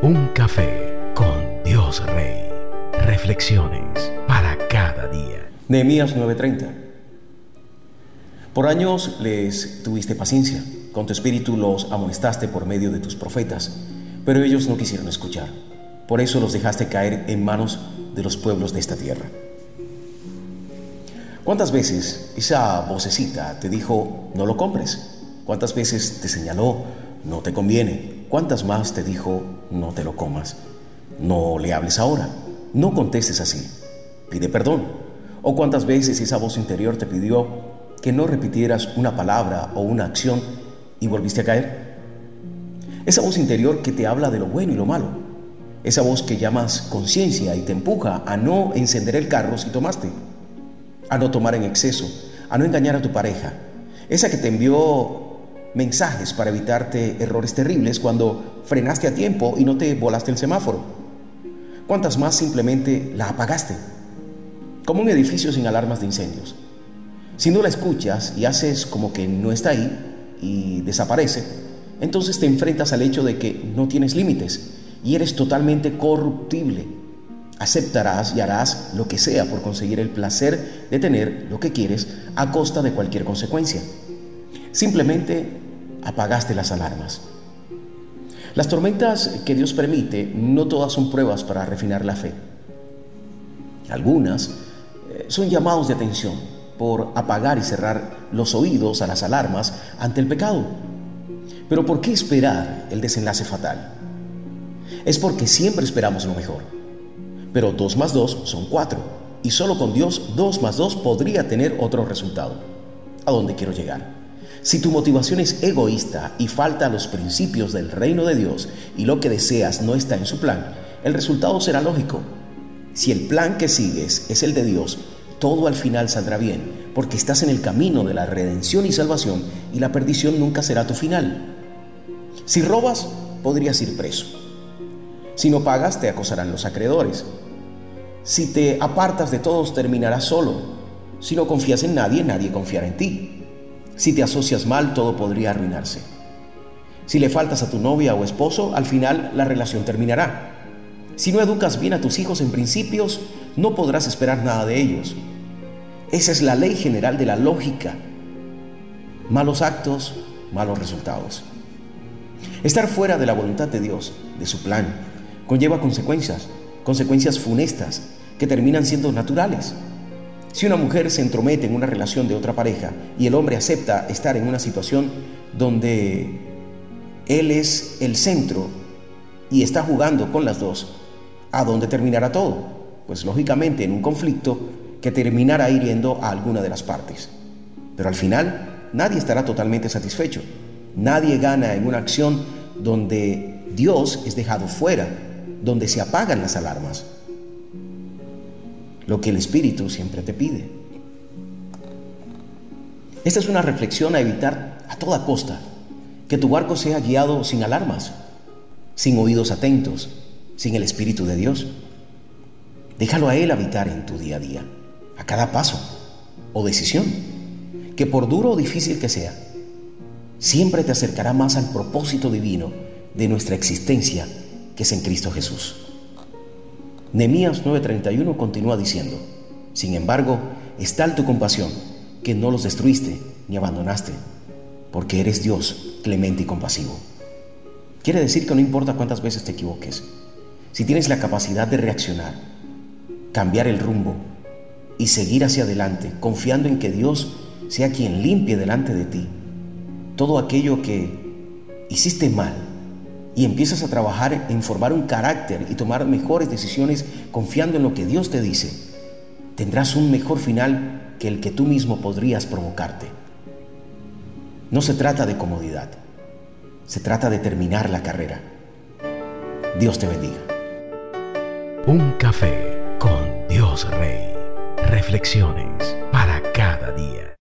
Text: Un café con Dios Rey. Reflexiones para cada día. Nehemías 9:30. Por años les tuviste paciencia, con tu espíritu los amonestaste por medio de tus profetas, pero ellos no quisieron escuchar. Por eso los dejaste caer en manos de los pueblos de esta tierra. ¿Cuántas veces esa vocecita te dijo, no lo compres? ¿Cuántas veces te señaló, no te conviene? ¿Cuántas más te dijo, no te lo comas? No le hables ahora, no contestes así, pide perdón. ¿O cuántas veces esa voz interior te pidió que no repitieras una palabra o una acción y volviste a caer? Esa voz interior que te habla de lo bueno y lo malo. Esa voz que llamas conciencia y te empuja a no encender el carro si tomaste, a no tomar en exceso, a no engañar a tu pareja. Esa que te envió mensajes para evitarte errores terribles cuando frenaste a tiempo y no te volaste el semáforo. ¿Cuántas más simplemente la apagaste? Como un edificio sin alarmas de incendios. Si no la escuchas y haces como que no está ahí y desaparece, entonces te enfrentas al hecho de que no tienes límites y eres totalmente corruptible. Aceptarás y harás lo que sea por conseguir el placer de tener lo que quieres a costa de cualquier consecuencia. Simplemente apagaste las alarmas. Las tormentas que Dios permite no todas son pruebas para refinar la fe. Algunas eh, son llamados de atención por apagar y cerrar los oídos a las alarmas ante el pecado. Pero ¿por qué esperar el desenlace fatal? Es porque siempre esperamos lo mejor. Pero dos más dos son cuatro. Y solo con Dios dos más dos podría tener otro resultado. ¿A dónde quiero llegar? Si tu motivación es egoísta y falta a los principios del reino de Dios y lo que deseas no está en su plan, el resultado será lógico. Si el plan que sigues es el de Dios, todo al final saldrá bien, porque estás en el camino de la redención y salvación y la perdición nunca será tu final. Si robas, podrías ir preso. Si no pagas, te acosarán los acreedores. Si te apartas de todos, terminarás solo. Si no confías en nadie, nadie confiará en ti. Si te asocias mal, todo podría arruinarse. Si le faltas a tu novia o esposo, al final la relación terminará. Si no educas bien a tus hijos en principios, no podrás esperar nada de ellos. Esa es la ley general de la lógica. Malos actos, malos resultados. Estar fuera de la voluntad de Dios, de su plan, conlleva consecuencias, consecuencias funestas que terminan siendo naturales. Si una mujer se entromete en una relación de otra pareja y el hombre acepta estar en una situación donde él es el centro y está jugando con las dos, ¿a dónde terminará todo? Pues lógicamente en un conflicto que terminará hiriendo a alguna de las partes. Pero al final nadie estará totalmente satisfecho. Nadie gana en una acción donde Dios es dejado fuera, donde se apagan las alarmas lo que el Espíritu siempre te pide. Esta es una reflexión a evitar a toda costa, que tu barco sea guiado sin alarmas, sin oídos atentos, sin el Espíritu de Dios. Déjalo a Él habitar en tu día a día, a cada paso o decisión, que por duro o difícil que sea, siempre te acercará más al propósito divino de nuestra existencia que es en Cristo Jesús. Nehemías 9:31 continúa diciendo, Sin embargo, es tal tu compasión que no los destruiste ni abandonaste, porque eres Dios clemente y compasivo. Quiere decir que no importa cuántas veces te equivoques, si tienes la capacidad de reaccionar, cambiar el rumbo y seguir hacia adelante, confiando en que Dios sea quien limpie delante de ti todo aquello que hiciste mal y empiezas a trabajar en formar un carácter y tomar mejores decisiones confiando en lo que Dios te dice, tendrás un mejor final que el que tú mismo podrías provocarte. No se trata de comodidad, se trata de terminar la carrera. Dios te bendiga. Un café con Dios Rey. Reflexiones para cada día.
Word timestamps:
Un 0.00 0.28
café 0.28 1.10
con 1.12 1.64
Dios 1.64 2.00
Rey. 2.06 2.48
Reflexiones 3.04 4.12
para 4.28 4.56
cada 4.68 5.08
día. 5.08 5.50
Nehemías 5.66 6.14
9:30. 6.14 6.68
Por 8.54 8.68
años 8.68 9.16
les 9.20 9.82
tuviste 9.82 10.14
paciencia, 10.14 10.62
con 10.92 11.06
tu 11.06 11.12
espíritu 11.12 11.56
los 11.56 11.90
amonestaste 11.90 12.46
por 12.46 12.64
medio 12.64 12.92
de 12.92 13.00
tus 13.00 13.16
profetas, 13.16 13.76
pero 14.24 14.44
ellos 14.44 14.68
no 14.68 14.76
quisieron 14.76 15.08
escuchar. 15.08 15.48
Por 16.06 16.20
eso 16.20 16.38
los 16.38 16.52
dejaste 16.52 16.86
caer 16.86 17.24
en 17.26 17.44
manos 17.44 17.80
de 18.14 18.22
los 18.22 18.36
pueblos 18.36 18.72
de 18.72 18.78
esta 18.78 18.94
tierra. 18.94 19.26
¿Cuántas 21.42 21.72
veces 21.72 22.34
esa 22.36 22.82
vocecita 22.82 23.58
te 23.58 23.68
dijo, 23.68 24.30
no 24.36 24.46
lo 24.46 24.56
compres? 24.56 25.18
¿Cuántas 25.44 25.74
veces 25.74 26.20
te 26.20 26.28
señaló, 26.28 26.84
no 27.24 27.40
te 27.40 27.52
conviene? 27.52 28.17
¿Cuántas 28.28 28.62
más 28.62 28.92
te 28.92 29.02
dijo, 29.02 29.42
no 29.70 29.94
te 29.94 30.04
lo 30.04 30.14
comas? 30.14 30.56
No 31.18 31.58
le 31.58 31.72
hables 31.72 31.98
ahora, 31.98 32.28
no 32.74 32.92
contestes 32.92 33.40
así, 33.40 33.66
pide 34.30 34.50
perdón. 34.50 34.84
¿O 35.40 35.56
cuántas 35.56 35.86
veces 35.86 36.20
esa 36.20 36.36
voz 36.36 36.58
interior 36.58 36.98
te 36.98 37.06
pidió 37.06 37.46
que 38.02 38.12
no 38.12 38.26
repitieras 38.26 38.96
una 38.98 39.16
palabra 39.16 39.70
o 39.74 39.80
una 39.80 40.04
acción 40.04 40.42
y 41.00 41.06
volviste 41.06 41.40
a 41.40 41.44
caer? 41.44 41.96
Esa 43.06 43.22
voz 43.22 43.38
interior 43.38 43.80
que 43.80 43.92
te 43.92 44.06
habla 44.06 44.28
de 44.28 44.40
lo 44.40 44.46
bueno 44.46 44.74
y 44.74 44.76
lo 44.76 44.84
malo. 44.84 45.06
Esa 45.82 46.02
voz 46.02 46.22
que 46.22 46.36
llamas 46.36 46.82
conciencia 46.82 47.56
y 47.56 47.62
te 47.62 47.72
empuja 47.72 48.24
a 48.26 48.36
no 48.36 48.72
encender 48.74 49.16
el 49.16 49.28
carro 49.28 49.56
si 49.56 49.70
tomaste, 49.70 50.10
a 51.08 51.16
no 51.16 51.30
tomar 51.30 51.54
en 51.54 51.62
exceso, 51.62 52.04
a 52.50 52.58
no 52.58 52.66
engañar 52.66 52.94
a 52.94 53.00
tu 53.00 53.10
pareja. 53.10 53.54
Esa 54.10 54.28
que 54.28 54.36
te 54.36 54.48
envió 54.48 55.27
mensajes 55.78 56.32
para 56.32 56.50
evitarte 56.50 57.18
errores 57.20 57.54
terribles 57.54 58.00
cuando 58.00 58.62
frenaste 58.64 59.06
a 59.06 59.14
tiempo 59.14 59.54
y 59.56 59.64
no 59.64 59.78
te 59.78 59.94
volaste 59.94 60.32
el 60.32 60.36
semáforo. 60.36 60.82
¿Cuántas 61.86 62.18
más 62.18 62.34
simplemente 62.34 63.12
la 63.16 63.28
apagaste? 63.28 63.76
Como 64.84 65.02
un 65.02 65.08
edificio 65.08 65.52
sin 65.52 65.68
alarmas 65.68 66.00
de 66.00 66.06
incendios. 66.06 66.56
Si 67.36 67.52
no 67.52 67.62
la 67.62 67.68
escuchas 67.68 68.34
y 68.36 68.44
haces 68.44 68.86
como 68.86 69.12
que 69.12 69.28
no 69.28 69.52
está 69.52 69.70
ahí 69.70 70.36
y 70.42 70.80
desaparece, 70.80 71.44
entonces 72.00 72.40
te 72.40 72.46
enfrentas 72.46 72.92
al 72.92 73.02
hecho 73.02 73.22
de 73.22 73.38
que 73.38 73.72
no 73.76 73.86
tienes 73.86 74.16
límites 74.16 74.70
y 75.04 75.14
eres 75.14 75.36
totalmente 75.36 75.96
corruptible. 75.96 76.88
Aceptarás 77.60 78.34
y 78.36 78.40
harás 78.40 78.94
lo 78.96 79.06
que 79.06 79.18
sea 79.18 79.44
por 79.44 79.62
conseguir 79.62 80.00
el 80.00 80.08
placer 80.08 80.88
de 80.90 80.98
tener 80.98 81.46
lo 81.48 81.60
que 81.60 81.70
quieres 81.70 82.08
a 82.34 82.50
costa 82.50 82.82
de 82.82 82.90
cualquier 82.90 83.22
consecuencia. 83.22 83.80
Simplemente 84.72 85.67
apagaste 86.08 86.54
las 86.54 86.72
alarmas. 86.72 87.20
Las 88.54 88.68
tormentas 88.68 89.40
que 89.44 89.54
Dios 89.54 89.74
permite 89.74 90.32
no 90.34 90.66
todas 90.66 90.92
son 90.92 91.10
pruebas 91.10 91.44
para 91.44 91.66
refinar 91.66 92.02
la 92.04 92.16
fe. 92.16 92.32
Algunas 93.90 94.50
eh, 95.10 95.26
son 95.28 95.50
llamados 95.50 95.88
de 95.88 95.94
atención 95.94 96.34
por 96.78 97.12
apagar 97.14 97.58
y 97.58 97.62
cerrar 97.62 98.16
los 98.32 98.54
oídos 98.54 99.02
a 99.02 99.06
las 99.06 99.22
alarmas 99.22 99.74
ante 99.98 100.20
el 100.20 100.28
pecado. 100.28 100.64
Pero 101.68 101.84
¿por 101.84 102.00
qué 102.00 102.12
esperar 102.12 102.86
el 102.90 103.02
desenlace 103.02 103.44
fatal? 103.44 103.92
Es 105.04 105.18
porque 105.18 105.46
siempre 105.46 105.84
esperamos 105.84 106.24
lo 106.24 106.34
mejor. 106.34 106.62
Pero 107.52 107.72
dos 107.72 107.98
más 107.98 108.14
dos 108.14 108.38
son 108.44 108.66
cuatro. 108.66 109.00
Y 109.42 109.50
solo 109.50 109.78
con 109.78 109.92
Dios 109.92 110.34
dos 110.34 110.62
más 110.62 110.78
dos 110.78 110.96
podría 110.96 111.46
tener 111.48 111.76
otro 111.80 112.06
resultado. 112.06 112.54
¿A 113.26 113.30
dónde 113.30 113.54
quiero 113.54 113.72
llegar? 113.72 114.17
Si 114.62 114.80
tu 114.80 114.90
motivación 114.90 115.40
es 115.40 115.62
egoísta 115.62 116.34
y 116.38 116.48
falta 116.48 116.86
a 116.86 116.90
los 116.90 117.06
principios 117.06 117.72
del 117.72 117.90
reino 117.90 118.24
de 118.24 118.34
Dios 118.34 118.68
y 118.96 119.04
lo 119.04 119.20
que 119.20 119.30
deseas 119.30 119.82
no 119.82 119.94
está 119.94 120.16
en 120.16 120.26
su 120.26 120.40
plan, 120.40 120.74
el 121.04 121.14
resultado 121.14 121.60
será 121.60 121.80
lógico. 121.80 122.20
Si 122.94 123.12
el 123.12 123.28
plan 123.28 123.58
que 123.58 123.68
sigues 123.68 124.26
es 124.28 124.42
el 124.42 124.54
de 124.54 124.64
Dios, 124.64 124.98
todo 125.38 125.68
al 125.68 125.74
final 125.74 126.08
saldrá 126.08 126.36
bien, 126.36 126.90
porque 126.94 127.16
estás 127.16 127.42
en 127.42 127.50
el 127.50 127.60
camino 127.60 128.02
de 128.02 128.14
la 128.14 128.26
redención 128.26 128.86
y 128.86 128.92
salvación 128.92 129.44
y 129.72 129.78
la 129.78 129.92
perdición 129.92 130.40
nunca 130.40 130.62
será 130.62 130.86
tu 130.86 130.94
final. 130.94 131.54
Si 132.44 132.62
robas, 132.62 133.08
podrías 133.42 133.80
ir 133.82 133.96
preso. 133.96 134.26
Si 135.36 135.50
no 135.50 135.62
pagas, 135.62 136.00
te 136.00 136.08
acosarán 136.08 136.50
los 136.50 136.64
acreedores. 136.64 137.24
Si 138.24 138.52
te 138.52 138.78
apartas 138.80 139.30
de 139.30 139.38
todos, 139.38 139.72
terminarás 139.72 140.24
solo. 140.24 140.78
Si 141.20 141.36
no 141.36 141.46
confías 141.46 141.84
en 141.84 141.94
nadie, 141.94 142.24
nadie 142.24 142.50
confiará 142.50 142.88
en 142.88 142.96
ti. 142.96 143.37
Si 143.98 144.12
te 144.12 144.22
asocias 144.22 144.64
mal, 144.64 144.94
todo 144.94 145.16
podría 145.16 145.50
arruinarse. 145.50 146.00
Si 147.06 147.18
le 147.18 147.28
faltas 147.28 147.64
a 147.64 147.70
tu 147.70 147.80
novia 147.80 148.14
o 148.14 148.22
esposo, 148.22 148.74
al 148.76 148.86
final 148.86 149.32
la 149.34 149.44
relación 149.44 149.84
terminará. 149.84 150.54
Si 151.16 151.32
no 151.32 151.40
educas 151.40 151.80
bien 151.80 151.94
a 151.94 152.00
tus 152.00 152.20
hijos 152.20 152.40
en 152.40 152.52
principios, 152.52 153.20
no 153.56 153.74
podrás 153.74 154.06
esperar 154.06 154.44
nada 154.44 154.64
de 154.66 154.80
ellos. 154.80 155.16
Esa 156.12 156.30
es 156.30 156.42
la 156.42 156.54
ley 156.54 156.76
general 156.76 157.18
de 157.18 157.26
la 157.26 157.34
lógica. 157.34 157.96
Malos 159.28 159.62
actos, 159.62 160.14
malos 160.52 160.78
resultados. 160.78 161.42
Estar 162.62 162.86
fuera 162.86 163.18
de 163.18 163.26
la 163.26 163.32
voluntad 163.32 163.66
de 163.66 163.80
Dios, 163.80 164.12
de 164.38 164.46
su 164.46 164.62
plan, 164.62 164.86
conlleva 165.48 165.80
consecuencias, 165.80 166.46
consecuencias 166.84 167.40
funestas 167.40 168.02
que 168.38 168.46
terminan 168.46 168.86
siendo 168.86 169.10
naturales. 169.10 169.74
Si 170.52 170.66
una 170.66 170.76
mujer 170.76 171.10
se 171.10 171.22
entromete 171.22 171.66
en 171.66 171.74
una 171.74 171.86
relación 171.86 172.26
de 172.26 172.34
otra 172.34 172.54
pareja 172.54 172.92
y 173.18 173.26
el 173.26 173.34
hombre 173.34 173.56
acepta 173.56 174.06
estar 174.08 174.36
en 174.36 174.48
una 174.48 174.58
situación 174.58 175.10
donde 175.56 176.40
él 177.26 177.50
es 177.50 177.98
el 178.00 178.16
centro 178.16 178.68
y 179.50 179.62
está 179.62 179.82
jugando 179.82 180.32
con 180.32 180.44
las 180.44 180.58
dos, 180.58 180.94
¿a 181.52 181.64
dónde 181.64 181.86
terminará 181.86 182.32
todo? 182.32 182.78
Pues 183.06 183.24
lógicamente 183.24 183.84
en 183.84 183.92
un 183.92 184.02
conflicto 184.02 184.58
que 185.00 185.12
terminará 185.12 185.70
hiriendo 185.70 186.18
a 186.22 186.30
alguna 186.30 186.60
de 186.60 186.68
las 186.68 186.82
partes. 186.82 187.28
Pero 187.96 188.08
al 188.08 188.14
final 188.14 188.88
nadie 188.92 189.18
estará 189.18 189.44
totalmente 189.44 189.88
satisfecho. 189.88 190.42
Nadie 190.96 191.38
gana 191.38 191.74
en 191.74 191.86
una 191.86 191.98
acción 191.98 192.42
donde 192.78 193.64
Dios 193.74 194.22
es 194.26 194.34
dejado 194.34 194.66
fuera, 194.66 195.08
donde 195.62 195.88
se 195.88 196.00
apagan 196.00 196.40
las 196.40 196.56
alarmas 196.56 197.04
lo 199.08 199.22
que 199.22 199.30
el 199.30 199.36
Espíritu 199.36 199.88
siempre 199.88 200.22
te 200.22 200.34
pide. 200.34 200.68
Esta 203.24 203.40
es 203.40 203.48
una 203.48 203.62
reflexión 203.62 204.14
a 204.14 204.20
evitar 204.20 204.84
a 204.86 204.96
toda 204.96 205.24
costa, 205.24 205.60
que 206.28 206.36
tu 206.36 206.50
barco 206.50 206.76
sea 206.76 207.00
guiado 207.00 207.42
sin 207.42 207.62
alarmas, 207.64 208.12
sin 208.94 209.16
oídos 209.16 209.50
atentos, 209.50 210.10
sin 210.56 210.74
el 210.74 210.82
Espíritu 210.82 211.24
de 211.24 211.36
Dios. 211.36 211.66
Déjalo 212.98 213.28
a 213.28 213.36
Él 213.36 213.50
habitar 213.50 213.88
en 213.88 214.04
tu 214.04 214.18
día 214.18 214.36
a 214.36 214.40
día, 214.40 214.64
a 215.16 215.24
cada 215.24 215.52
paso 215.52 215.80
o 216.52 216.64
decisión, 216.64 217.06
que 217.96 218.04
por 218.04 218.28
duro 218.28 218.50
o 218.50 218.56
difícil 218.56 218.98
que 218.98 219.08
sea, 219.08 219.32
siempre 220.38 220.84
te 220.84 220.92
acercará 220.92 221.32
más 221.32 221.56
al 221.56 221.70
propósito 221.70 222.30
divino 222.30 222.72
de 223.14 223.26
nuestra 223.26 223.54
existencia 223.54 224.28
que 224.76 224.82
es 224.82 224.92
en 224.92 225.00
Cristo 225.00 225.30
Jesús. 225.30 225.87
Nehemías 227.12 227.64
9:31 227.64 228.36
continúa 228.36 228.76
diciendo, 228.76 229.16
Sin 229.72 229.94
embargo, 229.94 230.38
es 230.78 230.96
tal 230.96 231.14
tu 231.14 231.24
compasión 231.24 231.70
que 232.22 232.34
no 232.34 232.50
los 232.50 232.64
destruiste 232.64 233.18
ni 233.48 233.56
abandonaste, 233.56 234.12
porque 234.92 235.20
eres 235.20 235.42
Dios 235.42 235.98
clemente 236.02 236.42
y 236.42 236.46
compasivo. 236.46 236.98
Quiere 238.02 238.20
decir 238.20 238.46
que 238.46 238.54
no 238.54 238.60
importa 238.60 238.94
cuántas 238.94 239.22
veces 239.22 239.44
te 239.44 239.52
equivoques, 239.52 240.04
si 240.72 240.84
tienes 240.84 241.08
la 241.08 241.18
capacidad 241.18 241.66
de 241.66 241.78
reaccionar, 241.78 242.34
cambiar 243.32 243.66
el 243.66 243.78
rumbo 243.78 244.14
y 244.98 245.08
seguir 245.08 245.44
hacia 245.44 245.64
adelante, 245.64 246.12
confiando 246.20 246.68
en 246.68 246.78
que 246.78 246.90
Dios 246.90 247.36
sea 247.68 247.90
quien 247.90 248.22
limpie 248.22 248.56
delante 248.56 248.94
de 248.94 249.04
ti 249.04 249.28
todo 250.18 250.38
aquello 250.38 250.82
que 250.82 251.08
hiciste 251.88 252.28
mal 252.28 252.52
y 253.38 253.44
empiezas 253.44 253.84
a 253.84 253.88
trabajar 253.88 254.46
en 254.48 254.64
formar 254.64 254.92
un 254.92 255.02
carácter 255.02 255.64
y 255.70 255.76
tomar 255.76 256.04
mejores 256.04 256.50
decisiones 256.50 257.04
confiando 257.30 257.76
en 257.76 257.84
lo 257.84 257.94
que 257.94 258.04
Dios 258.04 258.30
te 258.30 258.40
dice, 258.40 258.72
tendrás 259.54 259.94
un 259.94 260.10
mejor 260.10 260.40
final 260.40 261.14
que 261.20 261.28
el 261.28 261.40
que 261.40 261.52
tú 261.52 261.62
mismo 261.62 262.00
podrías 262.00 262.46
provocarte. 262.46 263.06
No 264.72 264.82
se 264.82 264.94
trata 264.94 265.24
de 265.24 265.36
comodidad, 265.36 265.88
se 266.84 266.98
trata 266.98 267.30
de 267.30 267.38
terminar 267.38 267.90
la 267.90 268.02
carrera. 268.02 268.40
Dios 269.78 270.00
te 270.00 270.08
bendiga. 270.08 270.42
Un 271.86 272.14
café 272.18 272.96
con 272.98 273.24
Dios 273.48 273.88
Rey. 273.88 274.34
Reflexiones 274.88 275.96
para 276.10 276.42
cada 276.52 276.90
día. 276.90 277.37